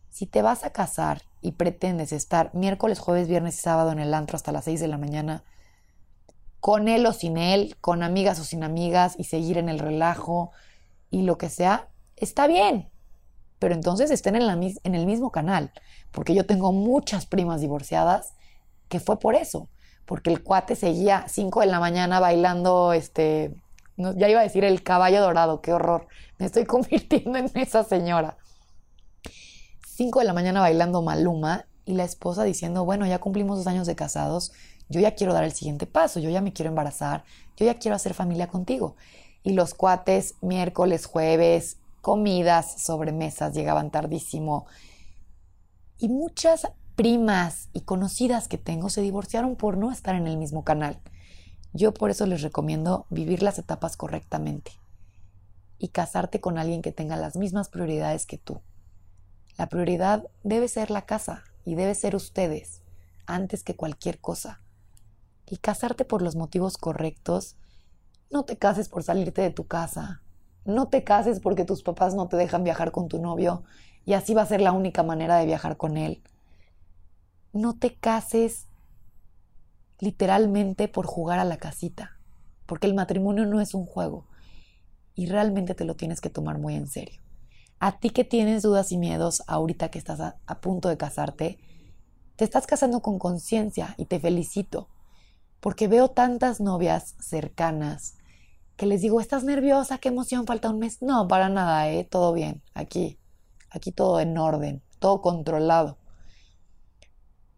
[0.10, 4.14] Si te vas a casar y pretendes estar miércoles, jueves, viernes y sábado en el
[4.14, 5.44] antro hasta las 6 de la mañana,
[6.60, 10.52] con él o sin él, con amigas o sin amigas y seguir en el relajo
[11.10, 12.90] y lo que sea, está bien.
[13.60, 15.72] Pero entonces estén en, el mismo canal,
[16.12, 18.34] porque yo tengo muchas primas divorciadas
[18.90, 19.70] que fue por eso,
[20.06, 23.56] porque el cuate seguía 5 de la mañana bailando, este,
[23.96, 26.08] ya iba a decir el caballo dorado, qué horror,
[26.40, 28.38] me estoy convirtiendo en esa señora.
[29.96, 33.88] 5 de la mañana bailando Maluma y la esposa diciendo, bueno, ya cumplimos dos años
[33.88, 34.52] de casados,
[34.90, 37.24] yo ya quiero dar el siguiente paso, yo ya me quiero embarazar,
[37.56, 38.98] yo ya quiero hacer familia contigo.
[39.42, 44.68] Y los cuates, miércoles, jueves, comidas, sobremesas, llegaban tardísimo.
[45.98, 50.66] Y muchas primas y conocidas que tengo se divorciaron por no estar en el mismo
[50.66, 51.00] canal.
[51.72, 54.74] Yo por eso les recomiendo vivir las etapas correctamente
[55.80, 58.62] y casarte con alguien que tenga las mismas prioridades que tú.
[59.58, 62.82] La prioridad debe ser la casa y debe ser ustedes
[63.26, 64.60] antes que cualquier cosa.
[65.50, 67.56] Y casarte por los motivos correctos
[68.30, 70.23] No te cases por salirte de tu casa.
[70.66, 73.64] No te cases porque tus papás no te dejan viajar con tu novio
[74.06, 76.24] y así va a ser la única manera de viajar con él.
[77.52, 78.68] No te cases
[80.00, 82.18] literalmente por jugar a la casita,
[82.66, 84.26] porque el matrimonio no es un juego
[85.16, 87.22] y realmente te lo tienes que tomar muy en serio.
[87.80, 91.60] A ti que tienes dudas y miedos ahorita que estás a, a punto de casarte,
[92.36, 94.88] te estás casando con conciencia y te felicito,
[95.60, 98.16] porque veo tantas novias cercanas
[98.78, 99.98] que les digo, ¿estás nerviosa?
[99.98, 100.46] ¿Qué emoción?
[100.46, 101.02] Falta un mes.
[101.02, 102.04] No, para nada, ¿eh?
[102.04, 103.20] Todo bien, aquí,
[103.70, 105.98] aquí todo en orden, todo controlado.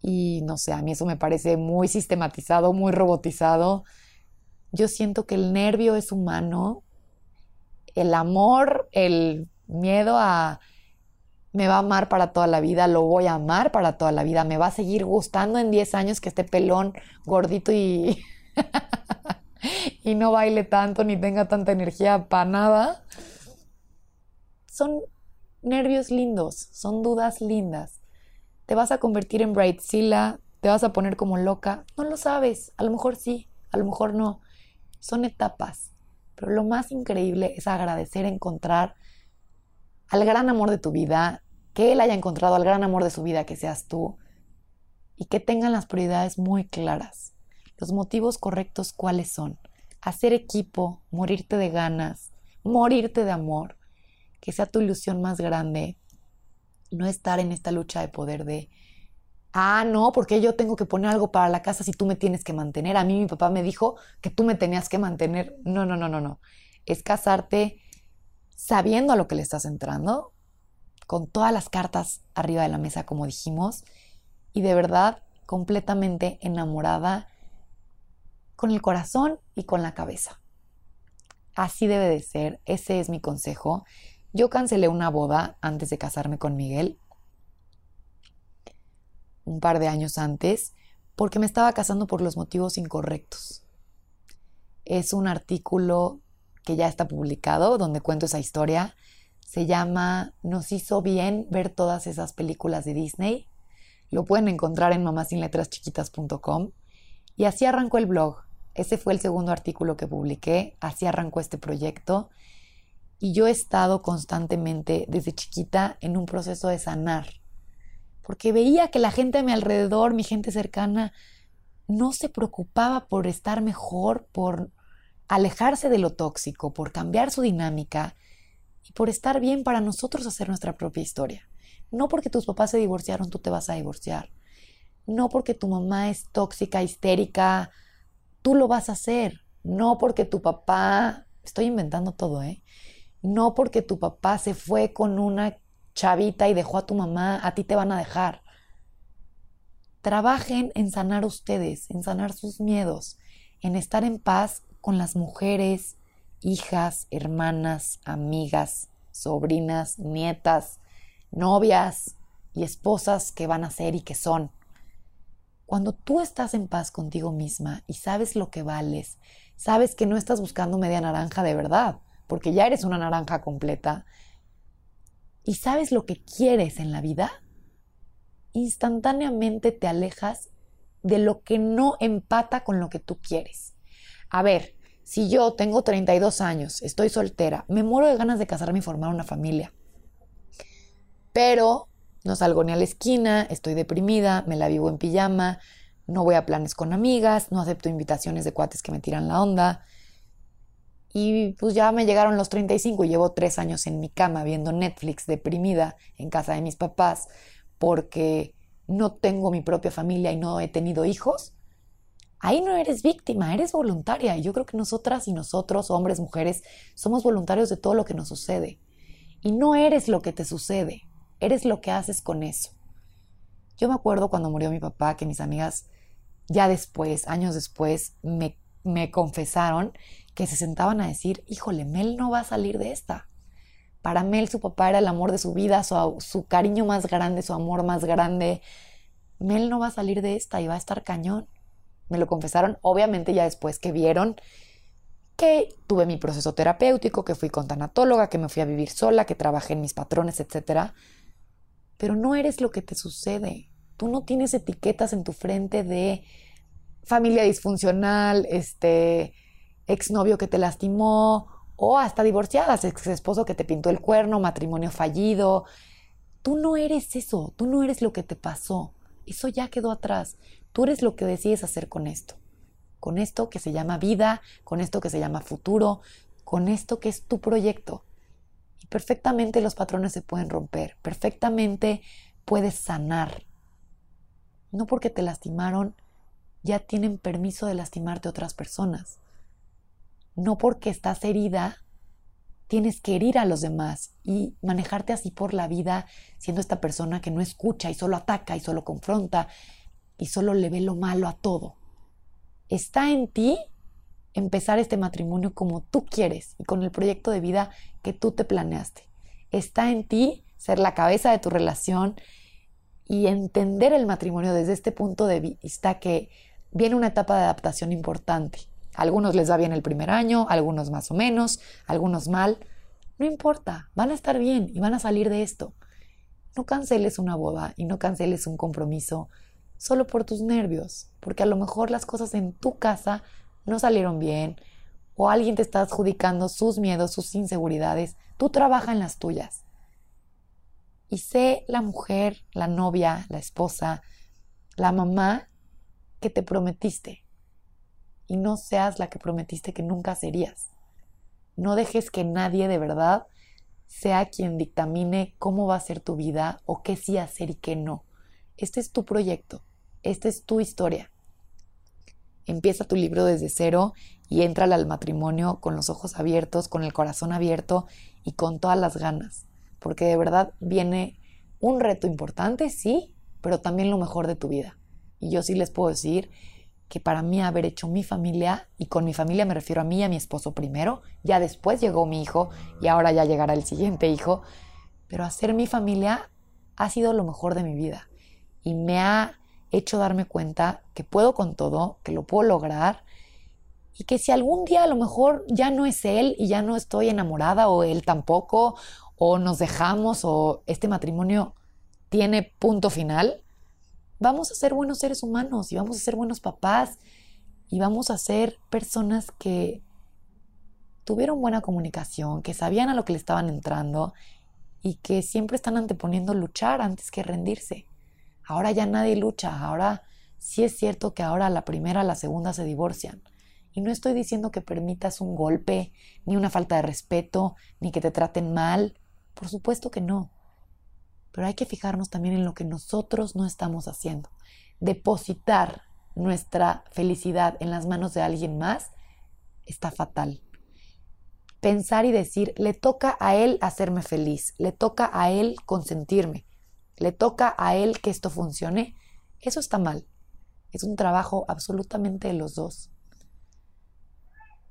[0.01, 3.86] Y no sé, a mí eso me parece muy sistematizado, muy robotizado.
[4.71, 6.84] Yo siento que el nervio es humano,
[7.95, 10.60] el amor, el miedo a
[11.54, 14.23] me va a amar para toda la vida, lo voy a amar para toda la
[14.23, 16.93] vida, me va a seguir gustando en 10 años que esté pelón,
[17.25, 18.21] gordito y,
[20.04, 23.04] y no baile tanto ni tenga tanta energía para nada.
[24.65, 25.01] Son
[25.62, 28.01] nervios lindos, son dudas lindas.
[28.65, 30.39] ¿Te vas a convertir en Brightzilla?
[30.62, 31.86] ¿Te vas a poner como loca?
[31.97, 34.41] No lo sabes, a lo mejor sí, a lo mejor no.
[34.99, 35.91] Son etapas,
[36.36, 38.95] pero lo más increíble es agradecer encontrar
[40.10, 43.21] al gran amor de tu vida, que él haya encontrado al gran amor de su
[43.21, 44.17] vida, que seas tú,
[45.15, 47.34] y que tengan las prioridades muy claras.
[47.77, 49.59] Los motivos correctos cuáles son.
[50.01, 52.31] Hacer equipo, morirte de ganas,
[52.63, 53.77] morirte de amor,
[54.39, 55.97] que sea tu ilusión más grande,
[56.91, 58.69] no estar en esta lucha de poder de,
[59.53, 62.43] ah, no, porque yo tengo que poner algo para la casa si tú me tienes
[62.43, 62.97] que mantener.
[62.97, 65.55] A mí mi papá me dijo que tú me tenías que mantener.
[65.63, 66.39] No, no, no, no, no.
[66.85, 67.81] Es casarte
[68.55, 70.33] sabiendo a lo que le estás entrando,
[71.07, 73.83] con todas las cartas arriba de la mesa, como dijimos,
[74.53, 77.27] y de verdad completamente enamorada
[78.55, 80.41] con el corazón y con la cabeza.
[81.55, 83.85] Así debe de ser, ese es mi consejo.
[84.33, 86.99] Yo cancelé una boda antes de casarme con Miguel,
[89.45, 90.73] un par de años antes,
[91.15, 93.63] porque me estaba casando por los motivos incorrectos.
[94.83, 96.19] Es un artículo
[96.63, 98.95] que ya está publicado donde cuento esa historia
[99.45, 103.47] se llama Nos hizo bien ver todas esas películas de Disney.
[104.09, 106.71] Lo pueden encontrar en mamasinletraschiquitas.com.
[107.37, 108.44] Y así arrancó el blog.
[108.75, 110.77] Ese fue el segundo artículo que publiqué.
[110.81, 112.29] Así arrancó este proyecto.
[113.17, 117.27] Y yo he estado constantemente desde chiquita en un proceso de sanar.
[118.21, 121.13] Porque veía que la gente a mi alrededor, mi gente cercana,
[121.88, 124.71] no se preocupaba por estar mejor, por
[125.27, 128.15] alejarse de lo tóxico, por cambiar su dinámica
[128.83, 131.47] y por estar bien para nosotros hacer nuestra propia historia.
[131.91, 134.31] No porque tus papás se divorciaron, tú te vas a divorciar.
[135.07, 137.71] No porque tu mamá es tóxica, histérica,
[138.45, 139.41] tú lo vas a hacer.
[139.63, 142.62] No porque tu papá, estoy inventando todo, ¿eh?
[143.23, 145.58] No porque tu papá se fue con una
[145.95, 148.43] chavita y dejó a tu mamá, a ti te van a dejar.
[150.01, 153.17] Trabajen en sanar ustedes, en sanar sus miedos,
[153.62, 155.97] en estar en paz con las mujeres,
[156.41, 160.79] hijas, hermanas, amigas, sobrinas, nietas,
[161.31, 162.15] novias
[162.53, 164.51] y esposas que van a ser y que son.
[165.65, 169.17] Cuando tú estás en paz contigo misma y sabes lo que vales,
[169.56, 174.06] sabes que no estás buscando media naranja de verdad, porque ya eres una naranja completa,
[175.43, 177.32] y sabes lo que quieres en la vida,
[178.54, 180.49] instantáneamente te alejas
[181.04, 183.73] de lo que no empata con lo que tú quieres.
[184.30, 188.80] A ver, si yo tengo 32 años, estoy soltera, me muero de ganas de casarme
[188.80, 189.71] y formar una familia,
[191.32, 191.89] pero
[192.25, 195.59] no salgo ni a la esquina, estoy deprimida, me la vivo en pijama,
[196.07, 199.41] no voy a planes con amigas, no acepto invitaciones de cuates que me tiran la
[199.41, 199.85] onda.
[201.13, 204.73] Y pues ya me llegaron los 35 y llevo tres años en mi cama viendo
[204.73, 207.29] Netflix deprimida en casa de mis papás
[207.79, 208.53] porque
[208.88, 211.55] no tengo mi propia familia y no he tenido hijos
[212.45, 214.38] ahí no eres víctima, eres voluntaria.
[214.38, 216.63] Y yo creo que nosotras y nosotros, hombres, mujeres,
[216.93, 218.80] somos voluntarios de todo lo que nos sucede.
[219.41, 221.01] Y no eres lo que te sucede,
[221.39, 222.71] eres lo que haces con eso.
[223.77, 225.86] Yo me acuerdo cuando murió mi papá que mis amigas
[226.47, 229.93] ya después, años después, me, me confesaron
[230.33, 233.27] que se sentaban a decir, híjole, Mel no va a salir de esta.
[234.01, 237.41] Para Mel su papá era el amor de su vida, su, su cariño más grande,
[237.41, 238.61] su amor más grande.
[239.39, 241.47] Mel no va a salir de esta y va a estar cañón.
[242.09, 244.36] Me lo confesaron, obviamente, ya después que vieron
[245.36, 249.25] que tuve mi proceso terapéutico, que fui con tanatóloga, que me fui a vivir sola,
[249.25, 250.91] que trabajé en mis patrones, etc.
[251.97, 253.69] Pero no eres lo que te sucede.
[253.97, 256.23] Tú no tienes etiquetas en tu frente de
[257.03, 259.33] familia disfuncional, este,
[259.87, 264.91] exnovio que te lastimó o hasta divorciadas, ex esposo que te pintó el cuerno, matrimonio
[264.91, 265.65] fallido.
[266.41, 268.93] Tú no eres eso, tú no eres lo que te pasó.
[269.25, 270.37] Eso ya quedó atrás.
[270.71, 272.35] Tú eres lo que decides hacer con esto.
[272.99, 276.01] Con esto que se llama vida, con esto que se llama futuro,
[276.43, 278.03] con esto que es tu proyecto.
[278.89, 282.01] Perfectamente los patrones se pueden romper, perfectamente
[282.45, 283.43] puedes sanar.
[284.71, 285.95] No porque te lastimaron,
[286.63, 289.19] ya tienen permiso de lastimarte otras personas.
[290.36, 291.78] No porque estás herida,
[292.67, 296.07] tienes que herir a los demás y manejarte así por la vida
[296.38, 299.47] siendo esta persona que no escucha y solo ataca y solo confronta
[300.17, 301.76] y solo le ve lo malo a todo.
[302.67, 303.59] Está en ti
[304.36, 307.71] empezar este matrimonio como tú quieres y con el proyecto de vida
[308.03, 309.09] que tú te planeaste.
[309.51, 312.15] Está en ti ser la cabeza de tu relación
[313.07, 316.29] y entender el matrimonio desde este punto de vista que
[316.71, 318.59] viene una etapa de adaptación importante
[318.95, 322.57] algunos les va bien el primer año, algunos más o menos, algunos mal.
[323.17, 325.73] No importa, van a estar bien y van a salir de esto.
[326.55, 329.29] No canceles una boda y no canceles un compromiso
[329.77, 333.23] solo por tus nervios, porque a lo mejor las cosas en tu casa
[333.66, 334.55] no salieron bien
[335.16, 338.18] o alguien te está adjudicando sus miedos, sus inseguridades.
[338.38, 339.63] Tú trabaja en las tuyas.
[341.09, 344.01] Y sé la mujer, la novia, la esposa,
[344.76, 345.49] la mamá
[346.20, 347.24] que te prometiste
[348.28, 350.70] y no seas la que prometiste que nunca serías.
[351.55, 353.28] No dejes que nadie de verdad
[353.88, 357.76] sea quien dictamine cómo va a ser tu vida o qué sí hacer y qué
[357.76, 358.03] no.
[358.57, 359.61] Este es tu proyecto,
[360.03, 361.11] esta es tu historia.
[362.45, 363.93] Empieza tu libro desde cero
[364.29, 367.87] y entra al matrimonio con los ojos abiertos, con el corazón abierto
[368.23, 369.45] y con todas las ganas,
[369.79, 371.19] porque de verdad viene
[371.59, 374.77] un reto importante, sí, pero también lo mejor de tu vida.
[375.19, 376.29] Y yo sí les puedo decir
[376.87, 379.99] que para mí haber hecho mi familia, y con mi familia me refiero a mí
[379.99, 382.49] y a mi esposo primero, ya después llegó mi hijo
[382.81, 384.43] y ahora ya llegará el siguiente hijo,
[385.07, 386.29] pero hacer mi familia
[386.75, 388.07] ha sido lo mejor de mi vida
[388.63, 389.39] y me ha
[389.78, 393.03] hecho darme cuenta que puedo con todo, que lo puedo lograr
[393.97, 396.76] y que si algún día a lo mejor ya no es él y ya no
[396.76, 398.76] estoy enamorada o él tampoco,
[399.17, 401.55] o nos dejamos o este matrimonio
[402.09, 403.41] tiene punto final,
[404.19, 406.99] vamos a ser buenos seres humanos y vamos a ser buenos papás
[407.69, 409.82] y vamos a ser personas que
[411.05, 414.13] tuvieron buena comunicación, que sabían a lo que le estaban entrando
[414.82, 417.88] y que siempre están anteponiendo luchar antes que rendirse.
[418.47, 420.03] Ahora ya nadie lucha, ahora
[420.37, 423.23] sí es cierto que ahora la primera, la segunda se divorcian.
[423.73, 425.91] Y no estoy diciendo que permitas un golpe,
[426.25, 428.97] ni una falta de respeto, ni que te traten mal.
[429.33, 430.31] Por supuesto que no.
[431.31, 434.29] Pero hay que fijarnos también en lo que nosotros no estamos haciendo.
[434.79, 435.81] Depositar
[436.15, 438.91] nuestra felicidad en las manos de alguien más
[439.65, 440.41] está fatal.
[441.59, 446.45] Pensar y decir, le toca a él hacerme feliz, le toca a él consentirme,
[446.97, 448.95] le toca a él que esto funcione,
[449.39, 450.05] eso está mal.
[450.71, 452.89] Es un trabajo absolutamente de los dos.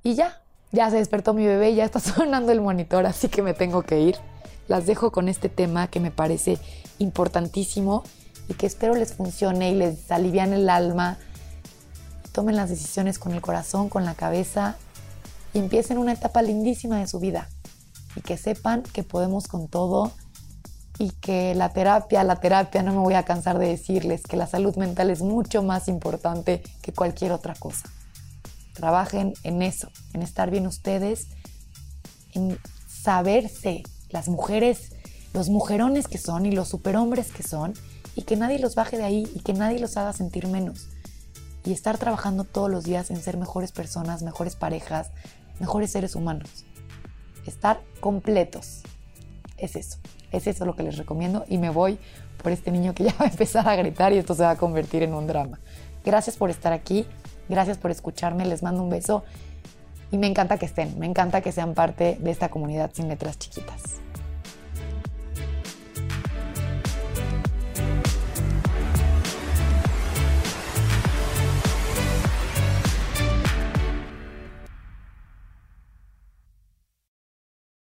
[0.03, 3.55] Y ya, ya se despertó mi bebé, ya está sonando el monitor, así que me
[3.55, 4.17] tengo que ir
[4.69, 6.59] las dejo con este tema que me parece
[6.99, 8.03] importantísimo
[8.49, 11.19] y que espero les funcione y les alivian el alma.
[12.33, 14.77] Tomen las decisiones con el corazón, con la cabeza
[15.53, 17.49] y empiecen una etapa lindísima de su vida.
[18.17, 20.13] Y que sepan que podemos con todo
[20.99, 24.47] y que la terapia, la terapia, no me voy a cansar de decirles que la
[24.47, 27.89] salud mental es mucho más importante que cualquier otra cosa.
[28.75, 31.29] Trabajen en eso, en estar bien ustedes,
[32.33, 34.93] en saberse las mujeres,
[35.33, 37.75] los mujerones que son y los superhombres que son,
[38.17, 40.89] y que nadie los baje de ahí y que nadie los haga sentir menos.
[41.65, 45.11] Y estar trabajando todos los días en ser mejores personas, mejores parejas,
[45.59, 46.65] mejores seres humanos.
[47.47, 48.83] Estar completos.
[49.57, 49.99] Es eso.
[50.35, 51.99] Es eso lo que les recomiendo y me voy
[52.43, 54.57] por este niño que ya va a empezar a gritar y esto se va a
[54.57, 55.61] convertir en un drama.
[56.05, 57.07] Gracias por estar aquí,
[57.49, 59.25] gracias por escucharme, les mando un beso
[60.11, 63.39] y me encanta que estén, me encanta que sean parte de esta comunidad sin letras
[63.39, 64.04] chiquitas.